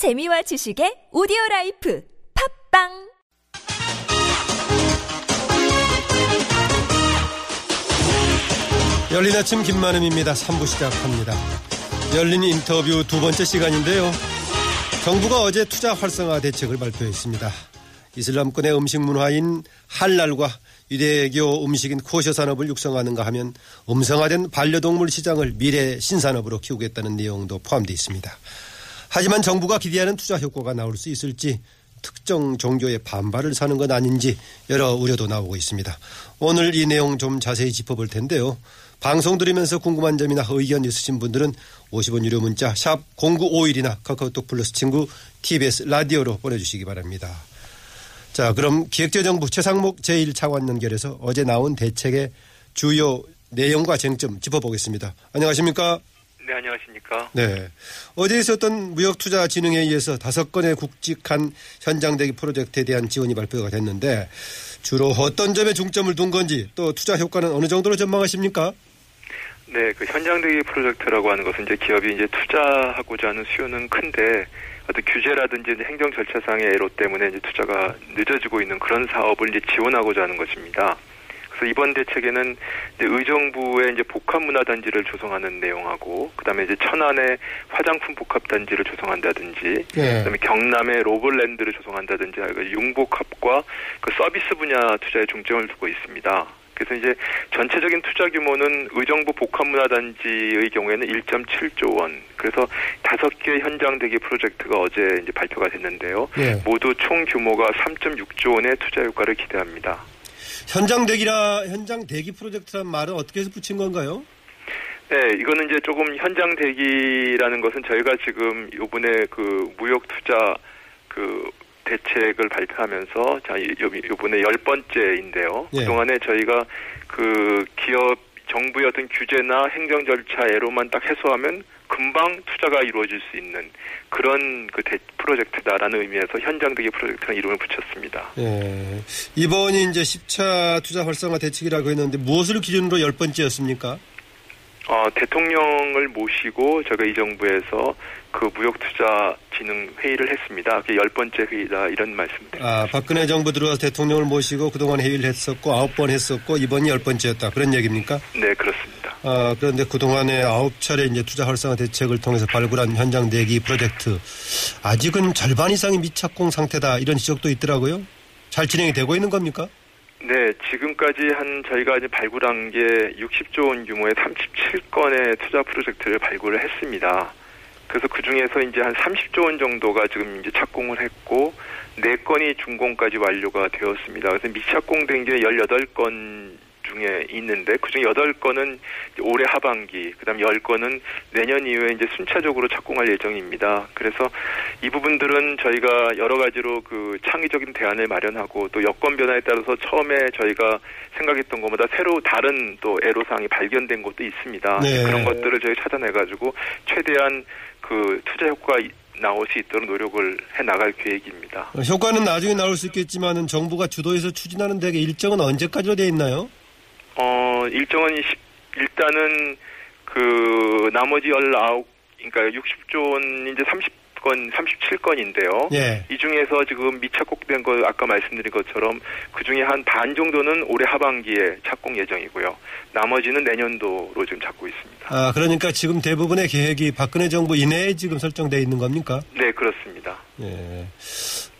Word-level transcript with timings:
재미와 0.00 0.40
지식의 0.40 1.12
오디오 1.12 1.36
라이프 1.50 2.02
팟빵 2.72 2.88
열린 9.12 9.36
아침 9.36 9.62
김만흠입니다. 9.62 10.32
3부 10.32 10.66
시작합니다. 10.66 11.34
열린 12.16 12.42
인터뷰 12.44 13.04
두 13.06 13.20
번째 13.20 13.44
시간인데요. 13.44 14.10
정부가 15.04 15.42
어제 15.42 15.66
투자 15.66 15.92
활성화 15.92 16.40
대책을 16.40 16.78
발표했습니다. 16.78 17.50
이슬람권의 18.16 18.74
음식 18.74 19.02
문화인 19.02 19.62
할랄과 19.86 20.48
유대교 20.90 21.62
음식인 21.62 22.00
코셔 22.00 22.32
산업을 22.32 22.68
육성하는가 22.68 23.26
하면 23.26 23.52
음성화된 23.90 24.48
반려동물 24.48 25.10
시장을 25.10 25.56
미래 25.56 26.00
신산업으로 26.00 26.60
키우겠다는 26.60 27.16
내용도 27.16 27.58
포함되어 27.58 27.92
있습니다. 27.92 28.34
하지만 29.10 29.42
정부가 29.42 29.78
기대하는 29.78 30.16
투자 30.16 30.38
효과가 30.38 30.72
나올 30.72 30.96
수 30.96 31.08
있을지 31.08 31.60
특정 32.00 32.56
종교의 32.56 33.00
반발을 33.00 33.54
사는 33.54 33.76
건 33.76 33.90
아닌지 33.90 34.38
여러 34.70 34.94
우려도 34.94 35.26
나오고 35.26 35.56
있습니다. 35.56 35.98
오늘 36.38 36.74
이 36.74 36.86
내용 36.86 37.18
좀 37.18 37.40
자세히 37.40 37.72
짚어볼 37.72 38.06
텐데요. 38.06 38.56
방송 39.00 39.36
들으면서 39.36 39.78
궁금한 39.78 40.16
점이나 40.16 40.46
의견 40.48 40.84
있으신 40.84 41.18
분들은 41.18 41.52
50원 41.90 42.24
유료 42.24 42.40
문자 42.40 42.72
샵 42.76 43.02
0951이나 43.16 43.96
카카오톡 44.04 44.46
플러스 44.46 44.72
친구 44.72 45.08
TBS 45.42 45.84
라디오로 45.84 46.38
보내주시기 46.38 46.84
바랍니다. 46.84 47.34
자 48.32 48.52
그럼 48.52 48.88
기획재정부 48.90 49.50
최상목 49.50 50.02
제1차관 50.02 50.68
연결해서 50.68 51.18
어제 51.20 51.42
나온 51.42 51.74
대책의 51.74 52.30
주요 52.74 53.22
내용과 53.50 53.96
쟁점 53.96 54.40
짚어보겠습니다. 54.40 55.14
안녕하십니까? 55.32 55.98
네, 56.46 56.54
안녕하십니까. 56.54 57.30
네. 57.32 57.68
어제 58.16 58.38
있었던 58.38 58.94
무역투자진흥회의에서 58.94 60.16
다섯 60.16 60.50
건의 60.50 60.74
굵직한 60.74 61.52
현장대기 61.82 62.32
프로젝트에 62.32 62.84
대한 62.84 63.08
지원이 63.08 63.34
발표가 63.34 63.68
됐는데 63.68 64.28
주로 64.82 65.08
어떤 65.08 65.52
점에 65.54 65.74
중점을 65.74 66.14
둔 66.14 66.30
건지 66.30 66.70
또 66.74 66.92
투자 66.92 67.16
효과는 67.16 67.50
어느 67.52 67.66
정도로 67.66 67.96
전망하십니까? 67.96 68.72
네, 69.66 69.92
그 69.92 70.04
현장대기 70.04 70.62
프로젝트라고 70.62 71.30
하는 71.30 71.44
것은 71.44 71.64
이제 71.64 71.76
기업이 71.76 72.14
이제 72.14 72.26
투자하고자 72.26 73.28
하는 73.28 73.44
수요는 73.54 73.88
큰데 73.88 74.46
어떤 74.88 75.04
규제라든지 75.04 75.70
행정 75.84 76.10
절차상의 76.10 76.66
애로 76.74 76.88
때문에 76.96 77.28
이제 77.28 77.38
투자가 77.40 77.94
늦어지고 78.16 78.62
있는 78.62 78.78
그런 78.80 79.06
사업을 79.06 79.50
이제 79.50 79.60
지원하고자 79.72 80.22
하는 80.22 80.36
것입니다. 80.36 80.96
그래서 81.60 81.66
이번 81.66 81.92
대책에는 81.92 82.56
이제 82.96 83.06
의정부의 83.06 83.92
이제 83.92 84.02
복합 84.04 84.42
문화 84.42 84.64
단지를 84.64 85.04
조성하는 85.04 85.60
내용하고 85.60 86.32
그다음에 86.36 86.64
이제 86.64 86.74
천안의 86.76 87.36
화장품 87.68 88.14
복합 88.14 88.48
단지를 88.48 88.82
조성한다든지 88.84 89.60
네. 89.94 90.18
그다음에 90.18 90.38
경남의 90.40 91.02
로블랜드를 91.02 91.74
조성한다든지 91.74 92.40
그 92.54 92.70
융복합과 92.70 93.62
그 94.00 94.10
서비스 94.16 94.54
분야 94.54 94.96
투자에 94.96 95.26
중점을 95.26 95.68
두고 95.68 95.88
있습니다. 95.88 96.46
그래서 96.72 96.94
이제 96.94 97.14
전체적인 97.50 98.00
투자 98.00 98.26
규모는 98.30 98.88
의정부 98.92 99.34
복합문화단지의 99.34 100.70
경우에는 100.70 101.06
1.7조 101.06 102.00
원. 102.00 102.22
그래서 102.36 102.66
다섯 103.02 103.28
개 103.40 103.58
현장 103.58 103.98
대기 103.98 104.16
프로젝트가 104.16 104.78
어제 104.80 105.20
이제 105.22 105.30
발표가 105.32 105.68
됐는데요. 105.68 106.26
네. 106.38 106.58
모두 106.64 106.94
총 106.94 107.22
규모가 107.26 107.70
3.6조 107.72 108.54
원의 108.54 108.76
투자 108.80 109.02
효과를 109.02 109.34
기대합니다. 109.34 110.00
현장 110.68 111.06
대기라 111.06 111.64
현장 111.68 112.06
대기 112.06 112.32
프로젝트란 112.32 112.86
말은 112.86 113.14
어떻게 113.14 113.40
해서 113.40 113.50
붙인 113.52 113.76
건가요? 113.76 114.22
네, 115.08 115.16
이거는 115.40 115.68
이제 115.68 115.80
조금 115.82 116.16
현장 116.16 116.54
대기라는 116.56 117.60
것은 117.60 117.82
저희가 117.86 118.12
지금 118.24 118.70
요번에 118.74 119.26
그 119.30 119.72
무역 119.78 120.06
투자 120.06 120.54
그 121.08 121.50
대책을 121.84 122.48
발표하면서 122.48 123.40
자 123.46 123.60
요- 123.60 123.90
요번에 124.10 124.40
열 124.42 124.52
번째인데요. 124.58 125.68
예. 125.72 125.78
그동안에 125.80 126.18
저희가 126.18 126.64
그 127.08 127.64
기업 127.76 128.16
정부의 128.50 128.86
어떤 128.86 129.08
규제나 129.08 129.66
행정 129.68 130.04
절차애로만 130.04 130.90
딱 130.90 131.02
해소하면 131.04 131.62
금방 131.88 132.40
투자가 132.46 132.82
이루어질 132.82 133.20
수 133.30 133.36
있는 133.36 133.68
그런 134.08 134.66
그 134.68 134.82
대, 134.82 134.96
프로젝트다라는 135.18 136.00
의미에서 136.00 136.38
현장 136.40 136.74
대기 136.74 136.88
프로젝트라는 136.90 137.36
이름을 137.36 137.56
붙였습니다. 137.56 138.30
예. 138.38 139.02
이번이 139.34 139.90
이제 139.90 140.02
10차 140.02 140.82
투자 140.84 141.04
활성화 141.04 141.38
대책이라고 141.38 141.90
했는데 141.90 142.18
무엇을 142.18 142.60
기준으로 142.60 143.00
열 143.00 143.12
번째였습니까? 143.12 143.98
어, 144.88 145.06
대통령을 145.14 146.08
모시고 146.08 146.82
저희가 146.84 147.04
이 147.04 147.14
정부에서 147.14 147.94
그 148.32 148.50
무역투자진흥 148.54 149.94
회의를 150.00 150.30
했습니다. 150.30 150.80
그게 150.82 150.96
열 150.96 151.08
번째 151.10 151.42
회의다 151.50 151.88
이런 151.88 152.14
말씀드립니다. 152.14 152.58
아, 152.64 152.86
박근혜 152.90 153.26
정부 153.26 153.52
들어와서 153.52 153.78
대통령을 153.80 154.24
모시고 154.24 154.70
그동안 154.70 155.00
회의를 155.00 155.24
했었고 155.24 155.72
아홉 155.72 155.94
번 155.96 156.10
했었고 156.10 156.56
이번이 156.56 156.88
열 156.88 156.98
번째였다. 157.00 157.50
그런 157.50 157.74
얘기입니까? 157.74 158.18
네, 158.34 158.54
그렇습니다. 158.54 159.16
아, 159.22 159.54
그런데 159.58 159.84
그동안에 159.84 160.42
아홉 160.42 160.80
차례 160.80 161.04
이제 161.04 161.22
투자 161.22 161.46
활성화 161.46 161.76
대책을 161.76 162.20
통해서 162.20 162.46
발굴한 162.46 162.96
현장 162.96 163.28
대기 163.28 163.60
프로젝트 163.60 164.18
아직은 164.82 165.34
절반 165.34 165.70
이상이 165.70 165.98
미착공 165.98 166.50
상태다 166.50 166.98
이런 166.98 167.16
지적도 167.16 167.50
있더라고요. 167.50 168.00
잘 168.48 168.66
진행이 168.66 168.92
되고 168.92 169.14
있는 169.14 169.28
겁니까? 169.28 169.68
네, 170.22 170.34
지금까지 170.70 171.22
한 171.34 171.62
저희가 171.68 171.96
이제 171.96 172.06
발굴한 172.08 172.70
게 172.70 172.78
60조 173.18 173.68
원 173.68 173.86
규모의 173.86 174.12
37건의 174.14 175.38
투자 175.40 175.62
프로젝트를 175.62 176.18
발굴을 176.18 176.62
했습니다. 176.62 177.32
그래서 177.90 178.06
그 178.06 178.22
중에서 178.22 178.60
이제 178.60 178.80
한 178.80 178.92
30조 178.92 179.44
원 179.44 179.58
정도가 179.58 180.06
지금 180.06 180.38
이제 180.40 180.50
착공을 180.52 181.00
했고, 181.00 181.52
4건이 181.96 182.56
준공까지 182.58 183.16
완료가 183.16 183.66
되었습니다. 183.68 184.28
그래서 184.28 184.48
미착공된 184.48 185.24
게 185.24 185.32
18건 185.40 186.52
중에 186.84 187.26
있는데, 187.30 187.76
그 187.80 187.90
중에 187.90 188.02
8건은 188.02 188.78
올해 189.22 189.44
하반기, 189.48 190.12
그 190.18 190.24
다음 190.24 190.38
10건은 190.38 191.00
내년 191.32 191.66
이후에 191.66 191.92
이제 191.94 192.06
순차적으로 192.16 192.68
착공할 192.68 193.08
예정입니다. 193.08 193.88
그래서 193.94 194.30
이 194.82 194.88
부분들은 194.88 195.58
저희가 195.58 196.16
여러 196.16 196.38
가지로 196.38 196.80
그 196.82 197.18
창의적인 197.26 197.72
대안을 197.72 198.06
마련하고 198.06 198.68
또 198.68 198.82
여건 198.82 199.16
변화에 199.16 199.40
따라서 199.40 199.76
처음에 199.76 200.16
저희가 200.34 200.78
생각했던 201.18 201.60
것보다 201.60 201.84
새로 201.96 202.20
다른 202.20 202.78
또 202.80 202.98
애로사항이 203.04 203.48
발견된 203.48 204.02
것도 204.02 204.24
있습니다. 204.24 204.80
네. 204.80 205.02
그런 205.04 205.24
것들을 205.24 205.60
저희 205.60 205.74
찾아내 205.76 206.10
가지고 206.10 206.54
최대한 206.86 207.44
그 207.90 208.22
투자 208.24 208.46
효과가 208.46 208.78
이- 208.78 208.88
나올 209.20 209.44
수 209.52 209.58
있도록 209.58 209.84
노력을 209.90 210.38
해 210.58 210.62
나갈 210.62 210.92
계획입니다. 210.92 211.68
어, 211.74 211.80
효과는 211.80 212.22
나중에 212.24 212.54
나올 212.54 212.76
수 212.76 212.86
있겠지만은 212.86 213.46
정부가 213.48 213.88
주도해서 213.88 214.30
추진하는 214.30 214.78
데게 214.78 214.98
일정은 215.00 215.40
언제까지로 215.40 215.96
돼 215.96 216.06
있나요? 216.06 216.48
어, 217.16 217.66
일정은 217.70 218.08
시- 218.22 218.80
일단은 218.80 219.56
그 220.04 220.88
나머지 220.92 221.26
19, 221.28 221.84
그러니까 222.16 222.60
60조 222.60 223.10
원 223.12 223.22
이제 223.52 223.62
30 223.68 223.92
건, 224.20 224.50
37건인데요. 224.50 225.72
예. 225.74 226.04
이 226.10 226.16
중에서 226.18 226.64
지금 226.68 226.98
미착공된 227.00 227.62
거 227.62 227.72
아까 227.86 228.06
말씀드린 228.06 228.50
것처럼 228.50 229.00
그 229.32 229.44
중에 229.44 229.62
한 229.62 229.80
반 229.84 230.14
정도는 230.14 230.64
올해 230.68 230.84
하반기에 230.86 231.56
착공 231.66 231.96
예정이고요. 231.98 232.56
나머지는 232.92 233.42
내년도로 233.44 234.24
지금 234.26 234.40
잡고 234.40 234.68
있습니다. 234.68 235.06
아, 235.08 235.32
그러니까 235.34 235.72
지금 235.72 236.00
대부분의 236.00 236.48
계획이 236.48 236.92
박근혜 236.92 237.28
정부 237.28 237.56
이내에 237.56 237.94
지금 237.94 238.18
설정돼 238.18 238.60
있는 238.60 238.78
겁니까? 238.78 239.20
네, 239.34 239.50
그렇습니다. 239.52 240.16
예. 240.40 240.86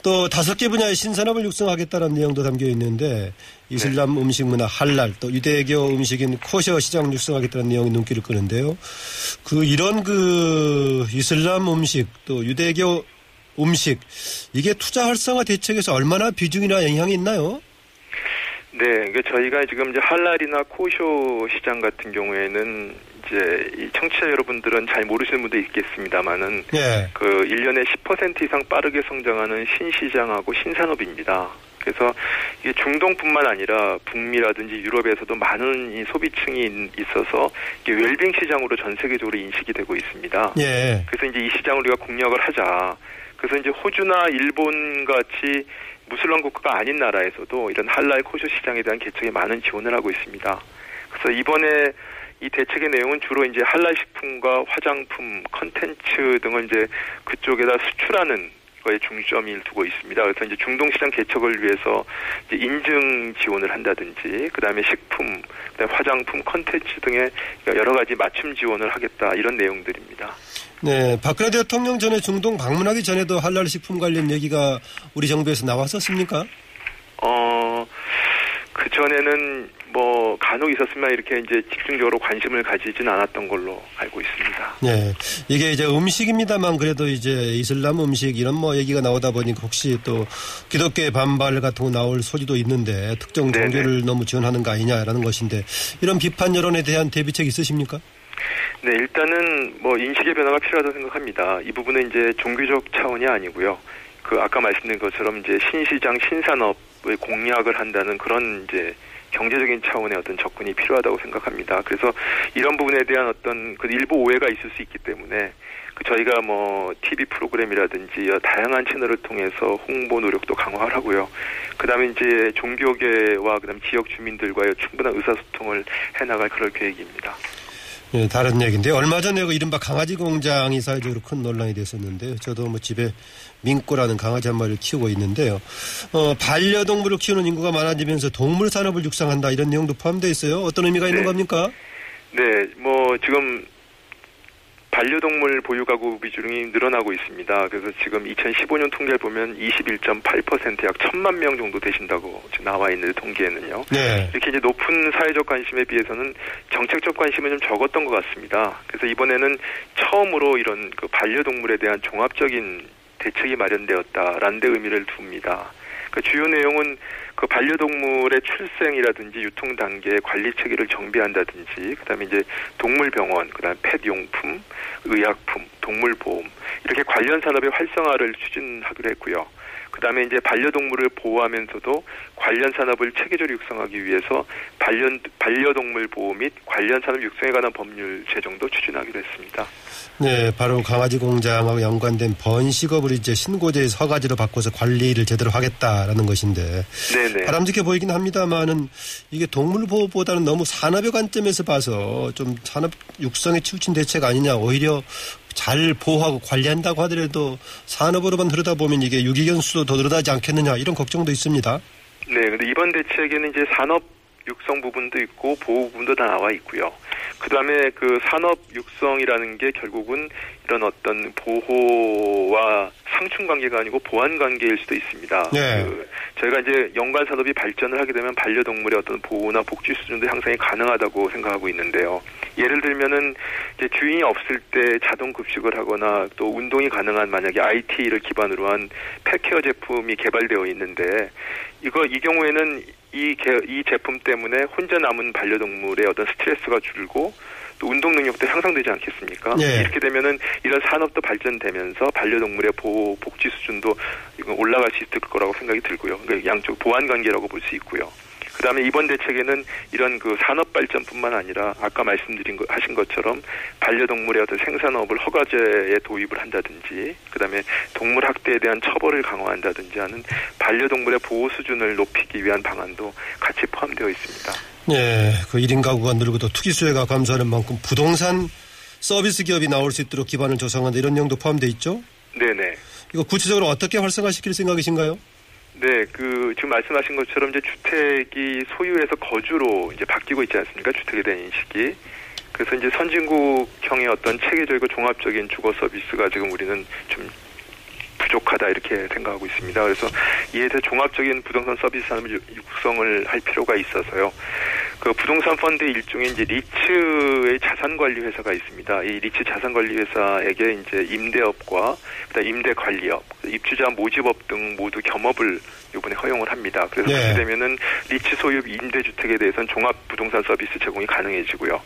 또 0.03 0.29
다섯 0.29 0.57
개 0.57 0.69
분야의 0.69 0.95
신산업을 0.95 1.45
육성하겠다는 1.45 2.15
내용도 2.15 2.43
담겨 2.43 2.67
있는데 2.67 3.33
이슬람 3.69 4.17
음식 4.19 4.47
문화 4.47 4.67
할랄 4.67 5.13
또 5.21 5.31
유대교 5.31 5.89
음식인 5.89 6.39
코셔 6.39 6.79
시장 6.81 7.13
육성하겠다는 7.13 7.69
내용이 7.69 7.91
눈길을 7.91 8.23
끄는데요. 8.23 8.77
그 9.45 9.65
이런 9.65 10.03
그 10.03 11.07
이슬람 11.13 11.69
음식 11.69 12.07
또 12.25 12.45
유대교 12.45 13.05
음식 13.59 14.01
이게 14.53 14.73
투자 14.75 15.07
활성화 15.07 15.45
대책에서 15.45 15.93
얼마나 15.95 16.31
비중이나 16.31 16.85
영향이 16.85 17.13
있나요? 17.15 17.61
네, 18.73 18.85
그러니까 18.85 19.21
저희가 19.31 19.67
지금 19.69 19.91
이제 19.91 19.99
할랄이나 20.01 20.63
코쇼 20.69 21.49
시장 21.53 21.81
같은 21.81 22.13
경우에는 22.13 22.95
이제 23.27 23.71
이 23.79 23.89
청취자 23.93 24.27
여러분들은 24.27 24.87
잘 24.89 25.05
모르시는 25.05 25.43
분도 25.43 25.59
있겠습니다만은 25.59 26.65
예. 26.75 27.09
그 27.13 27.25
1년에 27.27 27.85
10% 27.87 28.43
이상 28.45 28.61
빠르게 28.69 29.01
성장하는 29.09 29.67
신시장하고 29.77 30.53
신산업입니다. 30.55 31.49
그래서 31.79 32.13
이게 32.61 32.73
중동뿐만 32.75 33.47
아니라 33.47 33.97
북미라든지 34.05 34.75
유럽에서도 34.75 35.35
많은 35.35 35.93
이 35.93 36.05
소비층이 36.13 36.61
있- 36.61 36.99
있어서 37.01 37.49
이게 37.83 37.93
웰빙 37.95 38.33
시장으로 38.39 38.77
전 38.77 38.95
세계적으로 39.01 39.39
인식이 39.39 39.73
되고 39.73 39.97
있습니다. 39.97 40.53
예. 40.59 41.05
그래서 41.11 41.27
이제 41.27 41.45
이 41.47 41.51
시장을 41.57 41.81
우리가 41.81 41.97
공략을 42.05 42.39
하자. 42.41 42.97
그래서 43.39 43.57
이제 43.57 43.71
호주나 43.71 44.27
일본 44.31 45.07
같이 45.07 45.65
무슬림 46.11 46.43
국가가 46.43 46.79
아닌 46.81 46.97
나라에서도 46.97 47.71
이런 47.71 47.89
할랄 47.89 48.23
코쇼 48.25 48.47
시장에 48.49 48.83
대한 48.83 48.99
개척에 48.99 49.31
많은 49.31 49.63
지원을 49.63 49.95
하고 49.95 50.11
있습니다. 50.11 50.61
그래서 51.11 51.31
이번에 51.39 51.67
이 52.41 52.49
대책의 52.49 52.89
내용은 52.89 53.21
주로 53.21 53.45
이제 53.45 53.61
한라식품과 53.65 54.65
화장품, 54.67 55.43
컨텐츠 55.53 56.39
등을 56.43 56.65
이제 56.65 56.87
그쪽에다 57.25 57.73
수출하는 57.85 58.51
거에 58.83 58.99
중점을 58.99 59.61
두고 59.65 59.85
있습니다. 59.85 60.23
그래서 60.23 60.45
이제 60.47 60.57
중동 60.57 60.91
시장 60.91 61.11
개척을 61.11 61.63
위해서 61.63 62.03
인증 62.51 63.35
지원을 63.43 63.71
한다든지, 63.71 64.49
그 64.55 64.61
다음에 64.63 64.83
식품, 64.89 65.43
그다음에 65.73 65.93
화장품, 65.93 66.43
컨텐츠 66.45 67.01
등의 67.03 67.31
여러 67.67 67.93
가지 67.93 68.15
맞춤 68.15 68.55
지원을 68.55 68.89
하겠다 68.89 69.35
이런 69.35 69.57
내용들입니다. 69.59 70.35
네, 70.81 71.21
박근혜 71.23 71.51
대통령 71.51 71.99
전에 71.99 72.21
중동 72.21 72.57
방문하기 72.57 73.03
전에도 73.03 73.39
한랄 73.39 73.67
식품 73.67 73.99
관련 73.99 74.31
얘기가 74.31 74.81
우리 75.13 75.29
정부에서 75.29 75.67
나왔었습니까? 75.67 76.45
어, 77.23 77.87
그 78.73 78.89
전에는 78.89 79.80
뭐 79.93 80.37
간혹 80.39 80.71
있었으면 80.71 81.11
이렇게 81.11 81.39
이제 81.41 81.63
집중적으로 81.73 82.19
관심을 82.19 82.63
가지진 82.63 83.09
않았던 83.09 83.49
걸로 83.49 83.83
알고 83.97 84.21
있습니다. 84.21 84.75
네, 84.83 85.13
이게 85.49 85.73
이제 85.73 85.85
음식입니다만 85.85 86.77
그래도 86.77 87.07
이제 87.07 87.31
이슬람 87.31 88.01
음식 88.01 88.39
이런 88.39 88.55
뭐 88.55 88.77
얘기가 88.77 89.01
나오다 89.01 89.31
보니까 89.33 89.61
혹시 89.63 89.99
또 90.05 90.27
기독교의 90.69 91.11
반발 91.11 91.61
같은 91.61 91.87
거 91.87 91.91
나올 91.91 92.23
소지도 92.23 92.57
있는데 92.57 93.17
특정 93.19 93.53
종교를 93.53 93.85
네네. 93.85 94.05
너무 94.05 94.25
지원하는 94.25 94.63
거 94.63 94.71
아니냐라는 94.71 95.23
것인데 95.23 95.65
이런 96.01 96.19
비판 96.19 96.55
여론에 96.55 96.83
대한 96.83 97.11
대비책 97.11 97.47
있으십니까? 97.47 97.99
네, 98.83 98.93
일단은 98.93 99.75
뭐 99.81 99.99
인식의 99.99 100.35
변화가 100.35 100.59
필요하다고 100.59 100.93
생각합니다. 100.95 101.61
이 101.63 101.73
부분은 101.73 102.09
이제 102.09 102.33
종교적 102.39 102.93
차원이 102.93 103.27
아니고요. 103.27 103.79
그 104.23 104.41
아까 104.41 104.61
말씀드린 104.61 104.99
것처럼 104.99 105.39
이제 105.39 105.59
신시장 105.71 106.17
신산업의 106.29 107.17
공략을 107.19 107.79
한다는 107.79 108.17
그런 108.17 108.65
이제 108.65 108.95
경제적인 109.31 109.83
차원의 109.85 110.19
어떤 110.19 110.37
접근이 110.37 110.75
필요하다고 110.75 111.19
생각합니다. 111.19 111.83
그래서 111.85 112.13
이런 112.55 112.77
부분에 112.77 113.05
대한 113.05 113.29
어떤 113.29 113.77
그 113.77 113.87
일부 113.89 114.17
오해가 114.17 114.49
있을 114.49 114.71
수 114.71 114.83
있기 114.83 114.99
때문에 114.99 115.53
그 115.95 116.05
저희가 116.05 116.41
뭐 116.43 116.93
TV 117.03 117.27
프로그램이라든지 117.27 118.31
다양한 118.43 118.87
채널을 118.87 119.19
통해서 119.19 119.75
홍보 119.87 120.21
노력도 120.21 120.55
강화를 120.55 120.97
하고요. 120.97 121.29
그다음에 121.77 122.07
이제 122.07 122.53
종교계와 122.55 123.59
그다음 123.59 123.81
지역 123.89 124.09
주민들과의 124.09 124.75
충분한 124.77 125.15
의사소통을 125.17 125.85
해나갈 126.21 126.49
그럴 126.49 126.71
계획입니다. 126.71 127.35
예, 128.13 128.27
다른 128.27 128.61
얘기인데 128.61 128.91
얼마 128.91 129.21
전에 129.21 129.45
그 129.45 129.53
이른바 129.53 129.79
강아지 129.79 130.17
공장이 130.17 130.81
사회적으로 130.81 131.21
큰 131.21 131.43
논란이 131.43 131.75
됐었는데 131.75 132.37
저도 132.41 132.67
뭐 132.67 132.81
집에 132.81 133.13
민꼬라는 133.61 134.17
강아지 134.17 134.49
한 134.49 134.57
마리를 134.57 134.79
키우고 134.81 135.09
있는데요. 135.11 135.61
어, 136.13 136.35
반려동물을 136.35 137.19
키우는 137.19 137.47
인구가 137.47 137.71
많아지면서 137.71 138.31
동물 138.31 138.69
산업을 138.69 139.05
육성한다 139.05 139.53
이런 139.53 139.71
내용도 139.71 139.95
포함되어 139.95 140.29
있어요. 140.29 140.63
어떤 140.63 140.87
의미가 140.87 141.07
있는 141.07 141.21
네. 141.21 141.27
겁니까? 141.27 141.71
네, 142.33 142.43
뭐 142.79 143.17
지금 143.25 143.65
반려동물 145.01 145.63
보유 145.63 145.87
가구 145.87 146.21
비중이 146.21 146.73
늘어나고 146.73 147.15
있습니다. 147.15 147.69
그래서 147.71 147.91
지금 148.03 148.23
2015년 148.25 148.91
통계를 148.93 149.17
보면 149.17 149.57
21.8%약 149.59 150.93
1천만 150.99 151.37
명 151.37 151.57
정도 151.57 151.81
되신다고 151.81 152.43
나와 152.63 152.91
있는 152.91 153.11
통계에는요. 153.15 153.85
네. 153.91 154.29
이렇게 154.31 154.51
이제 154.51 154.59
높은 154.59 155.11
사회적 155.13 155.47
관심에 155.47 155.85
비해서는 155.85 156.35
정책적 156.71 157.17
관심은 157.17 157.49
좀 157.49 157.61
적었던 157.61 158.05
것 158.05 158.23
같습니다. 158.23 158.79
그래서 158.89 159.07
이번에는 159.07 159.57
처음으로 159.97 160.59
이런 160.59 160.91
그 160.91 161.09
반려동물에 161.09 161.79
대한 161.79 161.99
종합적인 162.03 162.87
대책이 163.21 163.57
마련되었다라는 163.57 164.61
데 164.61 164.69
의미를 164.69 165.07
둡니다. 165.19 165.73
그 166.11 166.21
주요 166.23 166.47
내용은 166.47 166.99
그 167.35 167.47
반려동물의 167.47 168.41
출생이라든지 168.43 169.39
유통 169.41 169.75
단계 169.77 170.19
관리 170.23 170.53
체계를 170.55 170.89
정비한다든지 170.89 171.95
그다음에 172.01 172.27
이제 172.27 172.43
동물병원, 172.79 173.51
그다음에 173.51 173.77
펫 173.83 174.05
용품, 174.05 174.63
의약품, 175.05 175.65
동물보험 175.81 176.45
이렇게 176.85 177.03
관련 177.05 177.41
산업의 177.41 177.71
활성화를 177.71 178.35
추진하기로 178.35 179.11
했고요. 179.11 179.47
그다음에 180.01 180.23
이제 180.25 180.41
반려동물을 180.41 181.11
보호하면서도 181.11 182.03
관련 182.35 182.73
산업을 182.73 183.13
체계적으로 183.13 183.55
육성하기 183.55 184.05
위해서 184.05 184.45
반려 184.79 185.11
반려동물 185.39 186.09
보호 186.09 186.33
및 186.33 186.53
관련 186.65 187.01
산업 187.05 187.23
육성에 187.23 187.53
관한 187.53 187.71
법률 187.73 188.25
제정도 188.33 188.69
추진하기로 188.71 189.21
했습니다. 189.21 189.67
네, 190.19 190.51
바로 190.57 190.83
강아지 190.83 191.19
공장하고 191.19 191.81
연관된 191.81 192.35
번식업을 192.39 193.13
이제 193.13 193.35
신고제의 193.35 193.89
서가지로 193.89 194.37
바꿔서 194.37 194.71
관리를 194.71 195.27
제대로 195.27 195.51
하겠다라는 195.51 196.27
것인데 196.27 196.85
네네. 197.13 197.45
바람직해 197.45 197.83
보이긴 197.83 198.11
합니다만은 198.11 198.89
이게 199.31 199.47
동물 199.47 199.87
보호보다는 199.87 200.45
너무 200.45 200.65
산업의 200.65 201.11
관점에서 201.11 201.63
봐서 201.63 202.33
좀 202.35 202.57
산업 202.65 202.91
육성에 203.21 203.61
치우친 203.61 203.95
대책 203.95 204.25
아니냐 204.25 204.57
오히려 204.57 205.03
잘 205.55 205.95
보호하고 205.95 206.41
관리한다고 206.41 207.03
하더라도 207.03 207.59
산업으로만 207.87 208.51
흐르다 208.51 208.75
보면 208.75 209.03
이게 209.03 209.23
유기견 209.25 209.61
수도 209.61 209.85
더 209.85 209.97
늘어나지 209.97 210.31
않겠느냐 210.31 210.77
이런 210.77 210.95
걱정도 210.95 211.31
있습니다. 211.31 211.81
네, 212.29 212.35
근데 212.35 212.69
이번 212.69 212.93
대책에는 212.93 213.51
이제 213.51 213.65
산업 213.77 214.03
육성 214.49 214.81
부분도 214.81 215.19
있고 215.19 215.55
보호 215.61 215.91
부분도 215.91 216.15
다 216.15 216.27
나와 216.27 216.51
있고요. 216.53 216.91
그다음에 217.39 217.91
그 217.95 218.19
산업 218.29 218.59
육성이라는 218.75 219.59
게 219.59 219.71
결국은 219.73 220.29
이런 220.65 220.83
어떤 220.83 221.33
보호와 221.35 222.91
상충 223.05 223.47
관계가 223.47 223.81
아니고 223.81 223.99
보완 224.01 224.39
관계일 224.39 224.79
수도 224.79 224.95
있습니다. 224.95 225.51
네. 225.53 225.85
그 225.85 226.09
저희가 226.41 226.61
이제 226.61 226.93
연관 226.97 227.25
산업이 227.27 227.53
발전을 227.53 228.01
하게 228.01 228.13
되면 228.13 228.35
반려동물의 228.35 228.99
어떤 228.99 229.21
보호나 229.21 229.63
복지 229.63 229.93
수준도 229.95 230.27
향상이 230.27 230.57
가능하다고 230.57 231.31
생각하고 231.31 231.69
있는데요. 231.69 232.21
예를 232.59 232.81
들면은 232.81 233.35
이제 233.79 233.89
주인이 233.99 234.23
없을 234.23 234.61
때 234.71 234.99
자동 235.05 235.33
급식을 235.33 235.77
하거나 235.77 236.27
또 236.37 236.55
운동이 236.55 236.89
가능한 236.89 237.31
만약에 237.31 237.61
IT를 237.61 238.19
기반으로 238.21 238.69
한 238.69 238.89
펫케어 239.25 239.61
제품이 239.61 240.17
개발되어 240.17 240.67
있는데 240.67 241.31
이거 241.83 242.05
이 242.05 242.19
경우에는 242.21 242.83
이, 243.13 243.35
개, 243.37 243.51
이 243.67 243.83
제품 243.89 244.19
때문에 244.21 244.65
혼자 244.77 244.97
남은 244.99 245.33
반려동물의 245.33 246.07
어떤 246.09 246.27
스트레스가 246.27 246.79
줄고 246.81 247.33
또 247.79 247.89
운동 247.89 248.13
능력도 248.13 248.47
향상되지 248.47 248.91
않겠습니까? 248.91 249.55
네. 249.57 249.81
이렇게 249.81 249.99
되면은 249.99 250.39
이런 250.65 250.81
산업도 250.91 251.21
발전되면서 251.23 252.11
반려동물의 252.15 252.73
보호 252.77 253.17
복지 253.21 253.49
수준도 253.49 253.95
올라갈 254.59 254.91
수 254.91 255.03
있을 255.05 255.19
거라고 255.21 255.53
생각이 255.55 255.81
들고요. 255.81 256.19
그러니까 256.19 256.51
양쪽 256.51 256.79
보완 256.79 257.07
관계라고 257.07 257.49
볼 257.49 257.61
수 257.63 257.75
있고요. 257.77 258.11
그다음에 258.61 258.83
이번 258.83 259.07
대책에는 259.07 259.65
이런 259.93 260.19
그 260.19 260.37
산업 260.45 260.71
발전뿐만 260.75 261.33
아니라 261.33 261.75
아까 261.81 262.05
말씀드린 262.05 262.59
거 262.59 262.65
하신 262.69 262.95
것처럼 262.95 263.43
반려동물의 263.81 264.43
어떤 264.43 264.59
생산업을 264.59 265.19
허가제에 265.19 265.99
도입을 266.05 266.39
한다든지 266.39 267.17
그다음에 267.31 267.63
동물 267.95 268.23
학대에 268.27 268.59
대한 268.59 268.79
처벌을 268.83 269.23
강화한다든지 269.23 269.99
하는 269.99 270.23
반려동물의 270.59 271.21
보호 271.21 271.49
수준을 271.49 271.97
높이기 271.97 272.45
위한 272.45 272.63
방안도 272.63 273.11
같이 273.41 273.63
포함되어 273.73 274.11
있습니다. 274.11 274.53
네, 274.87 275.33
그 275.51 275.59
1인 275.59 275.83
가구가 275.83 276.13
늘고 276.15 276.37
또 276.37 276.49
투기 276.49 276.73
수요가 276.73 277.07
감소하는 277.07 277.47
만큼 277.47 277.79
부동산 277.83 278.47
서비스 279.01 279.43
기업이 279.43 279.69
나올 279.69 279.91
수 279.91 280.03
있도록 280.03 280.27
기반을 280.27 280.59
조성한다 280.59 280.99
이런 280.99 281.15
내용도 281.15 281.35
포함되어 281.37 281.69
있죠? 281.71 282.03
네네. 282.39 282.75
이거 283.15 283.23
구체적으로 283.23 283.69
어떻게 283.69 283.97
활성화시킬 283.97 284.53
생각이신가요? 284.53 285.19
네, 285.81 286.05
그 286.13 286.53
지금 286.57 286.69
말씀하신 286.69 287.17
것처럼 287.17 287.49
이제 287.49 287.61
주택이 287.63 288.63
소유에서 288.77 289.17
거주로 289.17 289.91
이제 289.95 290.05
바뀌고 290.05 290.43
있지 290.43 290.59
않습니까? 290.59 290.93
주택에 290.93 291.23
대한 291.23 291.41
인식이. 291.41 291.97
그래서 292.53 292.77
이제 292.77 292.91
선진국형의 292.91 294.09
어떤 294.09 294.39
체계적이고 294.39 294.87
종합적인 294.89 295.49
주거 295.49 295.73
서비스가 295.73 296.29
지금 296.29 296.53
우리는 296.53 296.85
좀 297.09 297.31
부족하다 298.19 298.69
이렇게 298.69 299.09
생각하고 299.09 299.47
있습니다. 299.47 299.83
그래서 299.83 300.07
이에 300.55 300.69
대해 300.69 300.81
종합적인 300.83 301.41
부동산 301.43 301.75
서비스 301.77 302.07
산업 302.09 302.29
육성을 302.29 303.25
할 303.27 303.41
필요가 303.41 303.75
있어서요. 303.75 304.31
그 305.01 305.15
부동산 305.15 305.57
펀드 305.57 305.83
일종의 305.83 306.29
이제 306.29 306.45
리츠의 306.45 307.59
자산 307.61 307.97
관리 307.97 308.21
회사가 308.21 308.53
있습니다. 308.53 309.03
이 309.05 309.19
리츠 309.21 309.43
자산 309.45 309.73
관리 309.73 309.97
회사에게 309.97 310.75
이제 310.75 311.07
임대업과 311.11 311.97
그다음 312.29 312.47
임대 312.47 312.75
관리업, 312.75 313.25
입주자 313.47 313.89
모집업 313.89 314.47
등 314.47 314.77
모두 314.77 315.01
겸업을 315.03 315.59
이번에 315.95 316.15
허용을 316.15 316.51
합니다. 316.51 316.87
그래서 316.91 317.09
네. 317.09 317.15
그렇게 317.15 317.45
되면은 317.45 317.79
리츠 318.09 318.37
소유 318.37 318.59
임대주택에 318.67 319.37
대해서는 319.39 319.69
종합 319.69 319.97
부동산 320.09 320.43
서비스 320.43 320.79
제공이 320.79 321.07
가능해지고요. 321.07 321.81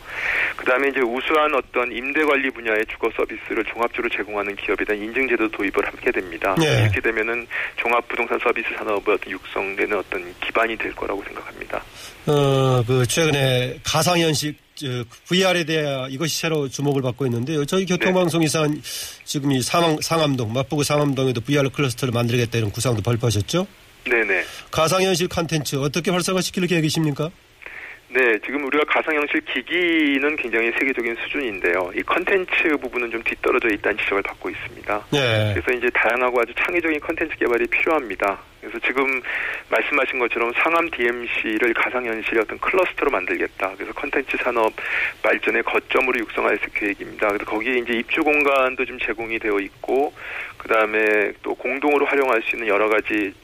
그다음에 0.56 0.88
이제 0.88 1.00
우수한 1.00 1.54
어떤 1.54 1.90
임대 1.92 2.24
관리 2.24 2.50
분야의 2.50 2.84
주거 2.86 3.10
서비스를 3.16 3.64
종합적으로 3.64 4.08
제공하는 4.14 4.56
기업에 4.56 4.84
대한 4.84 5.02
인증 5.02 5.28
제도 5.28 5.48
도입을 5.50 5.86
하게 5.86 6.10
됩니다. 6.12 6.54
네. 6.58 6.82
이렇게 6.82 7.00
되면은 7.00 7.46
종합 7.76 8.06
부동산 8.08 8.38
서비스 8.40 8.68
산업의 8.76 9.14
어떤 9.14 9.30
육성되는 9.30 9.98
어떤 9.98 10.34
기반이 10.40 10.76
될 10.76 10.94
거라고 10.94 11.22
생각합니다. 11.24 11.82
어, 12.26 12.82
그 12.86 13.06
최근에 13.06 13.80
가상현실 13.84 14.54
VR에 15.28 15.64
대해 15.64 16.06
이것이 16.10 16.40
새로 16.40 16.68
주목을 16.68 17.02
받고 17.02 17.26
있는데요. 17.26 17.64
저희 17.64 17.86
교통방송이사 17.86 18.66
네. 18.66 18.80
지금 19.24 19.52
이 19.52 19.62
상암, 19.62 19.98
상암동, 20.00 20.52
마포구 20.52 20.82
상암동에도 20.82 21.40
VR 21.42 21.68
클러스터를 21.70 22.12
만들겠다 22.12 22.58
이런 22.58 22.70
구상도 22.70 23.02
발표하셨죠? 23.02 23.66
네네. 24.08 24.44
가상현실 24.70 25.28
컨텐츠 25.28 25.76
어떻게 25.76 26.10
활성화시킬 26.10 26.66
계획이십니까? 26.66 27.30
네, 28.14 28.38
지금 28.46 28.64
우리가 28.66 28.84
가상현실 28.84 29.40
기기는 29.40 30.36
굉장히 30.36 30.70
세계적인 30.78 31.16
수준인데요. 31.24 31.90
이 31.96 32.02
컨텐츠 32.02 32.76
부분은 32.80 33.10
좀 33.10 33.20
뒤떨어져 33.24 33.68
있다는 33.70 33.98
지적을 33.98 34.22
받고 34.22 34.50
있습니다. 34.50 35.06
네. 35.10 35.54
그래서 35.54 35.72
이제 35.72 35.90
다양하고 35.90 36.40
아주 36.40 36.54
창의적인 36.54 37.00
컨텐츠 37.00 37.36
개발이 37.36 37.66
필요합니다. 37.66 38.38
그래서 38.60 38.78
지금 38.86 39.20
말씀하신 39.68 40.20
것처럼 40.20 40.52
상암 40.52 40.90
DMC를 40.90 41.74
가상현실의 41.74 42.42
어떤 42.42 42.56
클러스터로 42.58 43.10
만들겠다. 43.10 43.72
그래서 43.74 43.92
컨텐츠 43.92 44.36
산업 44.36 44.72
발전의 45.22 45.64
거점으로 45.64 46.20
육성할 46.20 46.58
계획입니다. 46.72 47.28
그래서 47.28 47.44
거기에 47.44 47.78
이제 47.78 47.94
입주 47.94 48.22
공간도 48.22 48.84
좀 48.84 48.98
제공이 49.00 49.40
되어 49.40 49.58
있고, 49.58 50.14
그 50.56 50.68
다음에 50.68 51.32
또 51.42 51.54
공동으로 51.56 52.06
활용할 52.06 52.42
수 52.42 52.54
있는 52.54 52.68
여러 52.68 52.88
가지 52.88 53.34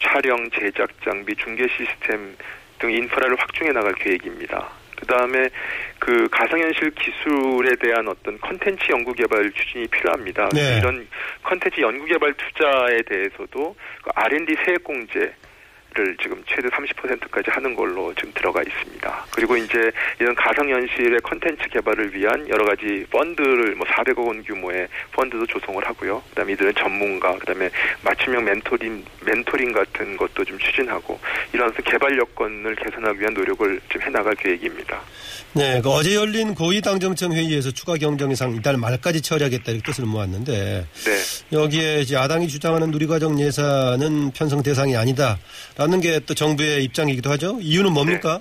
촬영, 0.00 0.50
제작 0.50 0.90
장비, 1.04 1.34
중계 1.36 1.66
시스템 1.68 2.36
등 2.78 2.90
인프라를 2.90 3.36
확충해 3.38 3.72
나갈 3.72 3.94
계획입니다. 3.94 4.68
그 4.96 5.06
다음에 5.06 5.48
그 5.98 6.28
가상현실 6.30 6.90
기술에 6.90 7.74
대한 7.76 8.06
어떤 8.08 8.38
컨텐츠 8.38 8.84
연구 8.90 9.14
개발 9.14 9.50
추진이 9.50 9.86
필요합니다. 9.88 10.50
네. 10.50 10.78
이런 10.78 11.08
컨텐츠 11.42 11.80
연구 11.80 12.04
개발 12.04 12.34
투자에 12.34 13.00
대해서도 13.06 13.74
그 14.02 14.10
R&D 14.14 14.56
세액공제 14.64 15.32
를 15.92 16.16
지금 16.22 16.40
최대 16.46 16.68
30%까지 16.68 17.50
하는 17.50 17.74
걸로 17.74 18.14
지금 18.14 18.32
들어가 18.32 18.62
있습니다. 18.62 19.26
그리고 19.32 19.56
이제 19.56 19.90
이런 20.20 20.34
가상현실의 20.36 21.20
컨텐츠 21.20 21.68
개발을 21.68 22.14
위한 22.14 22.48
여러 22.48 22.64
가지 22.64 23.04
펀드를 23.10 23.74
뭐 23.74 23.84
400억 23.88 24.24
원 24.24 24.42
규모의 24.44 24.86
펀드도 25.12 25.46
조성을 25.46 25.84
하고요. 25.84 26.22
그다음에 26.30 26.52
이들은 26.52 26.74
전문가, 26.76 27.36
그다음에 27.38 27.68
맞춤형 28.02 28.44
멘토링 28.44 29.04
멘토링 29.24 29.72
같은 29.72 30.16
것도 30.16 30.44
좀 30.44 30.56
추진하고 30.60 31.18
이런 31.52 31.72
개발 31.84 32.16
여건을 32.16 32.76
개선하기 32.76 33.20
위한 33.20 33.34
노력을 33.34 33.80
좀 33.88 34.02
해나갈 34.02 34.34
계획입니다. 34.36 35.00
네, 35.52 35.80
그 35.82 35.90
어제 35.90 36.14
열린 36.14 36.54
고위 36.54 36.80
당정청 36.80 37.32
회의에서 37.32 37.72
추가 37.72 37.96
경정 37.96 38.30
예산 38.30 38.54
이달 38.54 38.76
말까지 38.76 39.20
처리하겠다 39.20 39.72
이렇게 39.72 39.82
뜻을 39.90 40.04
모았는데 40.04 40.86
네. 41.04 41.16
여기에 41.52 42.02
이제 42.02 42.14
야당이 42.14 42.46
주장하는 42.46 42.92
누리과정 42.92 43.40
예산은 43.40 44.30
편성 44.30 44.62
대상이 44.62 44.96
아니다 44.96 45.38
라는 45.80 45.98
게 46.02 46.20
또 46.26 46.34
정부의 46.34 46.84
입장이기도 46.84 47.30
하죠. 47.30 47.56
이유는 47.58 47.94
뭡니까? 47.94 48.38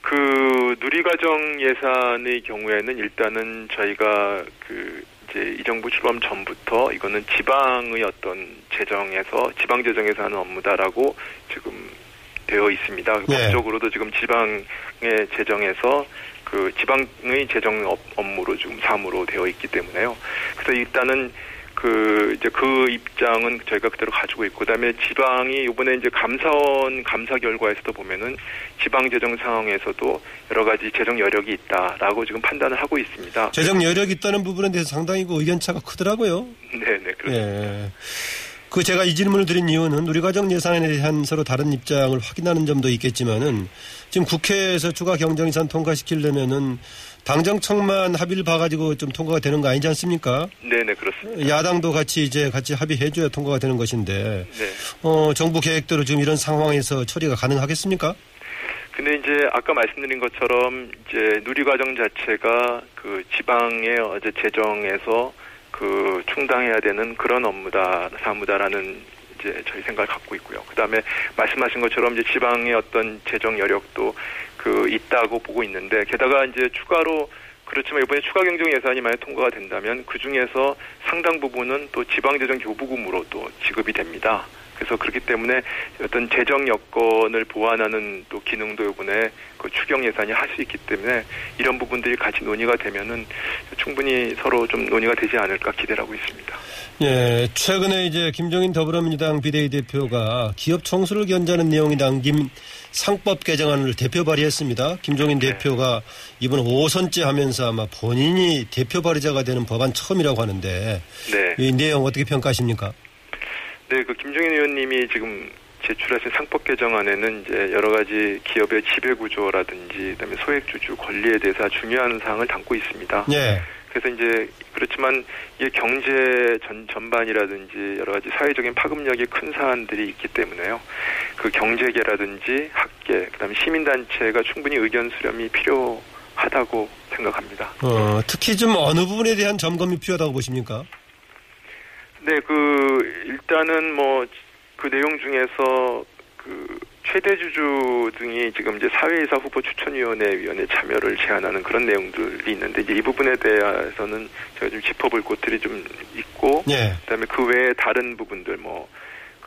그 0.00 0.74
누리과정 0.80 1.60
예산의 1.60 2.42
경우에는 2.44 2.96
일단은 2.96 3.68
저희가 3.74 4.42
그 4.66 5.04
이제 5.28 5.56
이 5.60 5.64
정부 5.64 5.90
출범 5.90 6.18
전부터 6.20 6.92
이거는 6.94 7.26
지방의 7.36 8.02
어떤 8.04 8.48
재정에서 8.74 9.52
지방 9.60 9.84
재정에서 9.84 10.22
하는 10.24 10.38
업무다라고 10.38 11.14
지금 11.52 11.72
되어 12.46 12.70
있습니다. 12.70 13.12
네. 13.12 13.26
법적으로도 13.26 13.90
지금 13.90 14.10
지방의 14.12 14.64
재정에서 15.36 16.06
그 16.44 16.72
지방의 16.80 17.48
재정 17.52 17.84
업- 17.86 18.00
업무로 18.16 18.56
지금 18.56 18.78
사무로 18.80 19.26
되어 19.26 19.46
있기 19.48 19.68
때문에요. 19.68 20.16
그래서 20.56 20.72
일단은 20.72 21.30
그 21.84 22.34
이제 22.34 22.48
그 22.48 22.86
입장은 22.88 23.60
저희가 23.68 23.90
그대로 23.90 24.10
가지고 24.10 24.46
있고 24.46 24.60
그다음에 24.60 24.90
지방이 25.06 25.64
이번에 25.64 25.96
이제 25.96 26.08
감사원 26.08 27.04
감사 27.04 27.36
결과에서도 27.36 27.92
보면은 27.92 28.34
지방 28.82 29.10
재정 29.10 29.36
상황에서도 29.36 30.22
여러 30.50 30.64
가지 30.64 30.90
재정 30.96 31.18
여력이 31.18 31.52
있다라고 31.52 32.24
지금 32.24 32.40
판단을 32.40 32.80
하고 32.80 32.96
있습니다. 32.96 33.50
재정 33.50 33.82
여력이 33.82 34.12
있다는 34.12 34.42
부분에 34.42 34.72
대해서 34.72 34.96
상당히 34.96 35.26
그 35.26 35.38
의견 35.38 35.60
차가 35.60 35.78
크더라고요. 35.80 36.46
네, 36.72 36.98
네, 37.04 37.12
그렇습니다. 37.18 37.34
예. 37.34 37.90
그 38.70 38.82
제가 38.82 39.04
이 39.04 39.14
질문을 39.14 39.44
드린 39.44 39.68
이유는 39.68 40.04
누리과정 40.04 40.50
예산에 40.50 40.88
대한 40.88 41.22
서로 41.24 41.44
다른 41.44 41.70
입장을 41.70 42.18
확인하는 42.18 42.64
점도 42.64 42.88
있겠지만은 42.88 43.68
지금 44.08 44.26
국회에서 44.26 44.90
추가 44.90 45.16
경정 45.16 45.48
예산 45.48 45.68
통과시키려면은 45.68 46.78
당정청만 47.24 48.14
합의를 48.14 48.44
봐가지고 48.44 48.96
좀 48.96 49.10
통과가 49.10 49.40
되는 49.40 49.60
거 49.60 49.68
아니지 49.68 49.88
않습니까? 49.88 50.46
네, 50.62 50.76
네, 50.84 50.94
그렇습니다. 50.94 51.48
야당도 51.48 51.92
같이 51.92 52.22
이제 52.22 52.50
같이 52.50 52.74
합의해줘야 52.74 53.28
통과가 53.28 53.58
되는 53.58 53.76
것인데, 53.76 54.46
네. 54.50 54.64
어, 55.02 55.32
정부 55.34 55.60
계획대로 55.60 56.04
지금 56.04 56.20
이런 56.20 56.36
상황에서 56.36 57.04
처리가 57.04 57.34
가능하겠습니까? 57.34 58.14
근데 58.92 59.16
이제 59.16 59.48
아까 59.52 59.74
말씀드린 59.74 60.20
것처럼 60.20 60.90
이제 61.08 61.40
누리 61.44 61.64
과정 61.64 61.96
자체가 61.96 62.82
그 62.94 63.24
지방의 63.36 63.98
어제 64.00 64.30
재정에서 64.40 65.32
그 65.72 66.22
충당해야 66.32 66.78
되는 66.78 67.16
그런 67.16 67.44
업무다 67.44 68.08
사무다라는 68.20 68.96
이제 69.40 69.62
저희 69.68 69.82
생각을 69.82 70.06
갖고 70.06 70.36
있고요. 70.36 70.62
그다음에 70.68 71.00
말씀하신 71.36 71.80
것처럼 71.80 72.12
이제 72.12 72.22
지방의 72.32 72.74
어떤 72.74 73.20
재정 73.28 73.58
여력도 73.58 74.14
그 74.64 74.88
있다고 74.88 75.38
보고 75.40 75.62
있는데 75.62 76.04
게다가 76.04 76.46
이제 76.46 76.70
추가로 76.72 77.28
그렇지만 77.66 78.02
이번에 78.02 78.22
추가 78.22 78.42
경정 78.42 78.72
예산이 78.72 79.00
만약 79.02 79.20
통과가 79.20 79.50
된다면 79.50 80.02
그 80.06 80.18
중에서 80.18 80.74
상당 81.04 81.38
부분은 81.38 81.90
또 81.92 82.02
지방재정 82.04 82.58
교부금으로 82.58 83.26
또 83.28 83.46
지급이 83.66 83.92
됩니다. 83.92 84.46
그래서 84.74 84.96
그렇기 84.96 85.20
때문에 85.20 85.60
어떤 86.02 86.28
재정 86.30 86.66
여건을 86.66 87.44
보완하는 87.44 88.24
또 88.28 88.40
기능도 88.42 88.90
이번에 88.90 89.30
그 89.56 89.70
추경 89.70 90.04
예산이 90.04 90.32
할 90.32 90.48
수 90.54 90.62
있기 90.62 90.78
때문에 90.78 91.24
이런 91.58 91.78
부분들이 91.78 92.16
같이 92.16 92.42
논의가 92.42 92.76
되면은 92.76 93.26
충분히 93.76 94.34
서로 94.36 94.66
좀 94.66 94.86
논의가 94.86 95.14
되지 95.14 95.36
않을까 95.36 95.72
기대를 95.72 96.02
하고 96.02 96.14
있습니다. 96.14 96.58
예, 97.02 97.48
최근에 97.54 98.06
이제 98.06 98.30
김종인 98.32 98.72
더불어민주당 98.72 99.40
비대위 99.40 99.68
대표가 99.68 100.52
기업 100.56 100.84
청수를 100.84 101.26
견제하는 101.26 101.68
내용이 101.68 101.96
담긴 101.96 102.50
상법 102.94 103.42
개정안을 103.42 103.94
대표 103.94 104.22
발의했습니다. 104.24 104.98
김종인 105.02 105.40
네. 105.40 105.50
대표가 105.50 106.00
이번 106.38 106.60
5선째 106.60 107.22
하면서 107.22 107.68
아마 107.68 107.86
본인이 107.86 108.66
대표 108.70 109.02
발의자가 109.02 109.42
되는 109.42 109.66
법안 109.66 109.92
처음이라고 109.92 110.40
하는데 110.40 111.02
네. 111.32 111.54
이 111.58 111.72
내용 111.72 112.04
어떻게 112.04 112.24
평가하십니까? 112.24 112.92
네, 113.90 114.02
그 114.04 114.14
김종인 114.14 114.52
의원님이 114.52 115.08
지금 115.12 115.50
제출하신 115.84 116.30
상법 116.36 116.62
개정안에는 116.64 117.44
이제 117.44 117.72
여러 117.72 117.90
가지 117.90 118.40
기업의 118.44 118.82
지배 118.94 119.12
구조라든지 119.12 120.14
그다음에 120.16 120.36
소액 120.44 120.66
주주 120.68 120.96
권리에 120.96 121.38
대해서 121.38 121.68
중요한 121.68 122.18
사항을 122.20 122.46
담고 122.46 122.76
있습니다. 122.76 123.26
예. 123.32 123.60
그래서 123.94 124.08
이제 124.08 124.50
그렇지만 124.74 125.24
이게 125.58 125.70
경제 125.70 126.58
전 126.66 126.86
전반이라든지 126.92 128.00
여러 128.00 128.12
가지 128.12 128.28
사회적인 128.28 128.74
파급력이 128.74 129.26
큰 129.26 129.52
사안들이 129.52 130.08
있기 130.10 130.28
때문에요. 130.28 130.80
그 131.36 131.50
경제계라든지 131.50 132.70
학계, 132.72 133.26
그다음에 133.26 133.54
시민단체가 133.54 134.42
충분히 134.42 134.76
의견 134.76 135.08
수렴이 135.10 135.48
필요하다고 135.48 136.88
생각합니다. 137.14 137.70
어, 137.82 138.20
특히 138.26 138.56
좀 138.56 138.74
어느 138.76 139.06
부분에 139.06 139.36
대한 139.36 139.56
점검이 139.56 139.98
필요하다고 140.00 140.32
보십니까? 140.32 140.82
네, 142.22 142.40
그 142.40 143.24
일단은 143.26 143.94
뭐 143.94 144.26
그 144.84 144.90
내용 144.90 145.18
중에서 145.18 146.04
그 146.36 146.73
최대 147.14 147.36
주주 147.36 148.10
등이 148.18 148.52
지금 148.54 148.76
이제 148.76 148.88
사회이사 148.92 149.36
후보 149.36 149.62
추천위원회 149.62 150.36
위원회 150.36 150.66
참여를 150.66 151.16
제안하는 151.16 151.62
그런 151.62 151.86
내용들이 151.86 152.54
있는데 152.54 152.82
이제 152.82 152.92
이 152.92 153.00
부분에 153.02 153.36
대해서는 153.36 154.28
제가 154.58 154.68
좀 154.68 154.82
짚어볼 154.82 155.22
곳들이 155.22 155.60
좀 155.60 155.84
있고 156.16 156.64
예. 156.68 156.94
그다음에 157.02 157.24
그 157.28 157.46
외에 157.46 157.72
다른 157.74 158.16
부분들 158.16 158.56
뭐 158.56 158.88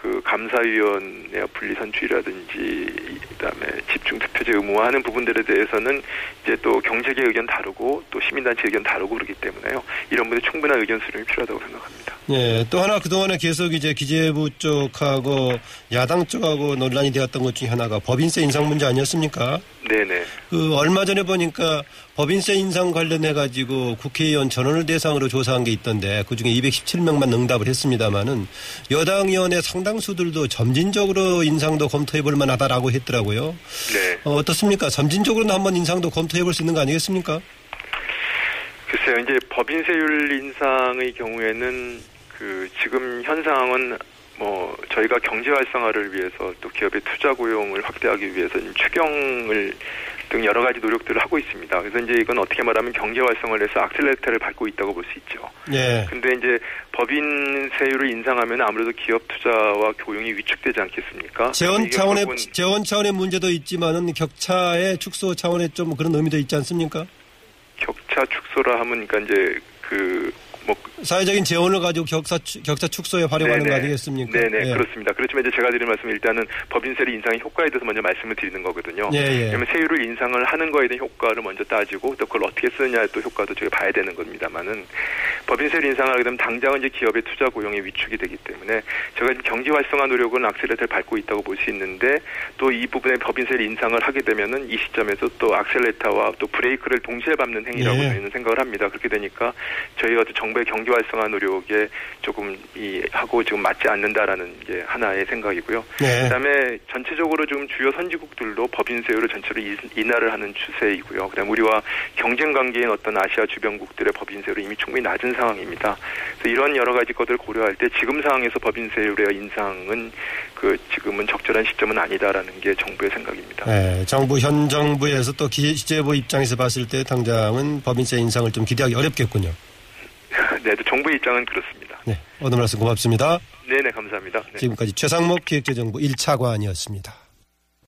그 0.02 0.22
감사위원회 0.24 1.46
분리선출이라든지 1.54 3.20
그다음에 3.30 3.82
집중 3.92 4.20
투표제 4.20 4.52
의무화하는 4.54 5.02
부분들에 5.04 5.44
대해서는 5.44 6.02
이제 6.44 6.56
또 6.62 6.80
경제계 6.80 7.24
의견 7.24 7.46
다르고 7.48 8.04
또 8.12 8.20
시민단체 8.22 8.64
의견 8.66 8.84
다르고 8.84 9.16
그렇기 9.16 9.34
때문에요 9.36 9.82
이런 10.12 10.30
분의 10.30 10.42
충분한 10.50 10.80
의견 10.80 11.00
수렴이 11.00 11.26
필요하다고 11.26 11.60
생각합니다. 11.60 12.16
예, 12.30 12.66
또 12.70 12.80
하나 12.80 13.00
그동안에 13.00 13.38
계속 13.38 13.74
이제 13.74 13.94
기재부 13.94 14.50
쪽하고 14.58 15.54
야당 15.92 16.26
쪽하고 16.26 16.76
논란이 16.76 17.12
되었던 17.12 17.42
것 17.42 17.56
중에 17.56 17.70
하나가 17.70 18.00
법인세 18.00 18.42
인상 18.42 18.68
문제 18.68 18.86
아니었습니까? 18.86 19.60
네네. 19.88 20.26
그 20.50 20.76
얼마 20.76 21.06
전에 21.06 21.24
보니까 21.24 21.82
법인세 22.16 22.54
인상 22.56 22.92
관련해 22.92 23.34
가지고 23.34 23.96
국회의원 23.96 24.50
전원을 24.50 24.86
대상으로 24.86 25.28
조사한 25.30 25.64
게 25.64 25.72
있던데 25.72 26.24
그 26.28 26.36
중에 26.36 26.50
217명만 26.50 27.32
응답을 27.34 27.68
했습니다마는 27.68 28.48
여당 28.92 29.30
의원의 29.30 29.62
상당수들도 29.62 30.48
점진적으로 30.48 31.44
인상도 31.44 31.88
검토해 31.88 32.22
볼 32.22 32.36
만하다라고 32.36 32.92
했더라고요. 32.92 33.56
네. 33.94 34.20
어, 34.26 34.36
어떻습니까? 34.36 34.90
점진적으로는 34.90 35.54
한번 35.54 35.76
인상도 35.76 36.10
검토해 36.10 36.44
볼 36.44 36.54
수 36.54 36.64
있는 36.64 36.74
거 36.74 36.82
아니겠습니까? 36.82 37.40
글쎄요, 38.90 39.18
이제 39.20 39.38
법인세율 39.50 40.32
인상의 40.42 41.14
경우에는 41.14 42.02
그 42.38 42.70
지금 42.82 43.22
현 43.24 43.44
상황은 43.44 43.98
뭐 44.38 44.76
저희가 44.94 45.18
경제 45.20 45.50
활성화를 45.50 46.14
위해서 46.14 46.54
또 46.62 46.70
기업의 46.70 47.02
투자 47.02 47.34
고용을 47.34 47.82
확대하기 47.84 48.36
위해서 48.36 48.60
추경을 48.76 49.74
등 50.30 50.44
여러 50.44 50.62
가지 50.62 50.80
노력들을 50.80 51.22
하고 51.22 51.40
있습니다. 51.40 51.80
그래서 51.82 52.00
이제 52.00 52.14
이건 52.22 52.38
어떻게 52.40 52.62
말하면 52.62 52.92
경제 52.92 53.22
활성화를 53.22 53.70
해서 53.70 53.80
악셀레터를 53.80 54.40
밟고 54.40 54.68
있다고 54.68 54.94
볼 54.94 55.04
수 55.06 55.18
있죠. 55.20 55.50
예. 55.72 56.06
근데 56.10 56.30
이제 56.38 56.60
법인 56.92 57.70
세율을 57.80 58.10
인상하면 58.12 58.62
아무래도 58.62 58.92
기업 58.92 59.22
투자와 59.30 59.94
교용이 59.98 60.34
위축되지 60.34 60.82
않겠습니까? 60.82 61.52
재원 61.54 61.90
차원의 61.90 62.26
재원 62.52 62.84
차원의 62.84 63.14
문제도 63.14 63.50
있지만은 63.50 64.14
격차의 64.14 64.98
축소 64.98 65.34
차원의 65.34 65.70
좀 65.70 65.96
그런 65.96 66.14
의미도 66.14 66.38
있지 66.38 66.56
않습니까? 66.58 67.06
격차 67.78 68.26
축소라 68.26 68.82
하면 68.82 69.08
그러니까 69.08 69.20
이제 69.20 69.60
그 69.82 70.32
뭐 70.68 70.76
사회적인 71.02 71.44
재원을 71.46 71.80
가지고 71.80 72.06
격차 72.06 72.38
추- 72.40 72.62
격차 72.62 72.88
축소에 72.88 73.24
활용하는 73.24 73.66
거 73.66 73.74
아니겠습니까? 73.74 74.38
네네 74.38 74.70
예. 74.70 74.74
그렇습니다. 74.74 75.14
그렇지만 75.14 75.46
이제 75.46 75.56
제가 75.56 75.72
드린 75.72 75.88
말씀은 75.88 76.14
일단은 76.14 76.46
법인세율 76.70 77.10
인상의 77.16 77.40
효과에 77.40 77.70
대해서 77.70 77.86
먼저 77.86 78.02
말씀을 78.02 78.36
드리는 78.36 78.62
거거든요. 78.64 79.10
예, 79.14 79.18
예. 79.18 79.40
왜냐하면 79.46 79.66
세율을 79.72 80.06
인상을 80.06 80.44
하는 80.44 80.72
거에 80.72 80.88
대한 80.90 81.00
효과를 81.08 81.42
먼저 81.42 81.64
따지고 81.64 82.14
또 82.18 82.26
그걸 82.26 82.44
어떻게 82.50 82.68
쓰느냐에 82.76 83.08
또 83.14 83.22
효과도 83.22 83.54
저희가 83.56 83.78
봐야 83.78 83.92
되는 83.92 84.14
겁니다만은 84.14 84.84
법인세율 85.46 85.86
인상을 85.86 86.12
하게 86.12 86.24
되면 86.24 86.38
당장은 86.38 86.80
이제 86.80 86.90
기업의 86.90 87.22
투자 87.24 87.48
고용이 87.50 87.80
위축이 87.80 88.18
되기 88.18 88.36
때문에 88.44 88.82
제가 89.18 89.28
지금 89.32 89.42
경기 89.44 89.70
활성화 89.70 90.08
노력은 90.08 90.44
악셀레터를 90.46 90.88
밟고 90.88 91.18
있다고 91.18 91.42
볼 91.44 91.58
수 91.58 91.70
있는데 91.72 92.20
또 92.58 92.72
이 92.72 92.86
부분에 92.86 93.16
법인세율 93.16 93.62
인상을 93.62 93.98
하게 94.04 94.22
되면은 94.22 94.70
이 94.70 94.78
시점에서 94.78 95.28
또 95.40 95.56
악셀레터와 95.56 96.34
또 96.38 96.46
브레이크를 96.48 97.00
동시에 97.00 97.34
밟는 97.36 97.66
행위라고 97.66 97.98
예. 98.04 98.10
저희는 98.10 98.30
생각을 98.32 98.60
합니다. 98.60 98.88
그렇게 98.90 99.08
되니까 99.10 99.54
저희가 100.02 100.24
또 100.26 100.34
정부 100.34 100.57
의 100.58 100.66
경기 100.66 100.90
활성화 100.92 101.28
노력에 101.28 101.88
조금 102.22 102.58
이 102.76 103.02
하고 103.12 103.44
지금 103.44 103.62
맞지 103.62 103.88
않는다라는 103.88 104.54
게 104.66 104.84
하나의 104.86 105.26
생각이고요. 105.26 105.84
네. 106.00 106.24
그다음에 106.24 106.78
전체적으로 106.92 107.46
지금 107.46 107.68
주요 107.68 107.92
선진국들도 107.92 108.68
법인세율을 108.68 109.30
전체로 109.30 109.62
인- 109.62 109.78
인하를 109.96 110.32
하는 110.34 110.54
추세이고요. 110.54 111.30
그다음 111.30 111.48
에 111.48 111.52
우리와 111.52 111.82
경쟁 112.16 112.52
관계인 112.54 112.90
어떤 112.90 113.16
아시아 113.18 113.46
주변국들의 113.46 114.14
법인세율은 114.14 114.64
이미 114.64 114.76
충분히 114.78 115.04
낮은 115.04 115.34
상황입니다. 115.34 115.96
그래서 116.40 116.50
이런 116.50 116.76
여러 116.76 116.94
가지 116.94 117.14
것들을 117.14 117.38
고려할 117.38 117.76
때 117.76 117.88
지금 118.00 118.22
상황에서 118.22 118.60
법인세율의 118.60 119.36
인상은 119.36 120.12
그 120.56 120.76
지금은 120.94 121.28
적절한 121.28 121.64
시점은 121.66 121.98
아니다라는 121.98 122.60
게 122.62 122.74
정부의 122.76 123.12
생각입니다. 123.12 123.66
네, 123.66 124.04
정부 124.06 124.40
현 124.40 124.68
정부에서 124.68 125.32
또 125.34 125.48
기재부 125.48 126.16
입장에서 126.16 126.56
봤을 126.56 126.88
때 126.88 127.04
당장은 127.04 127.82
법인세 127.84 128.18
인상을 128.18 128.52
좀 128.52 128.66
기대하기 128.66 128.96
어렵겠군요. 128.96 129.52
네, 130.64 130.76
또 130.76 130.84
정부의 130.84 131.18
입장은 131.18 131.46
그렇습니다. 131.46 131.98
네, 132.06 132.18
오늘 132.42 132.58
말씀 132.58 132.80
고맙습니다. 132.80 133.40
네, 133.68 133.82
네, 133.82 133.92
감사합니다. 133.92 134.42
네. 134.54 134.60
지금까지 134.60 134.94
최상목 134.94 135.46
기획재정부 135.46 136.00
1차관이었습니다. 136.00 137.27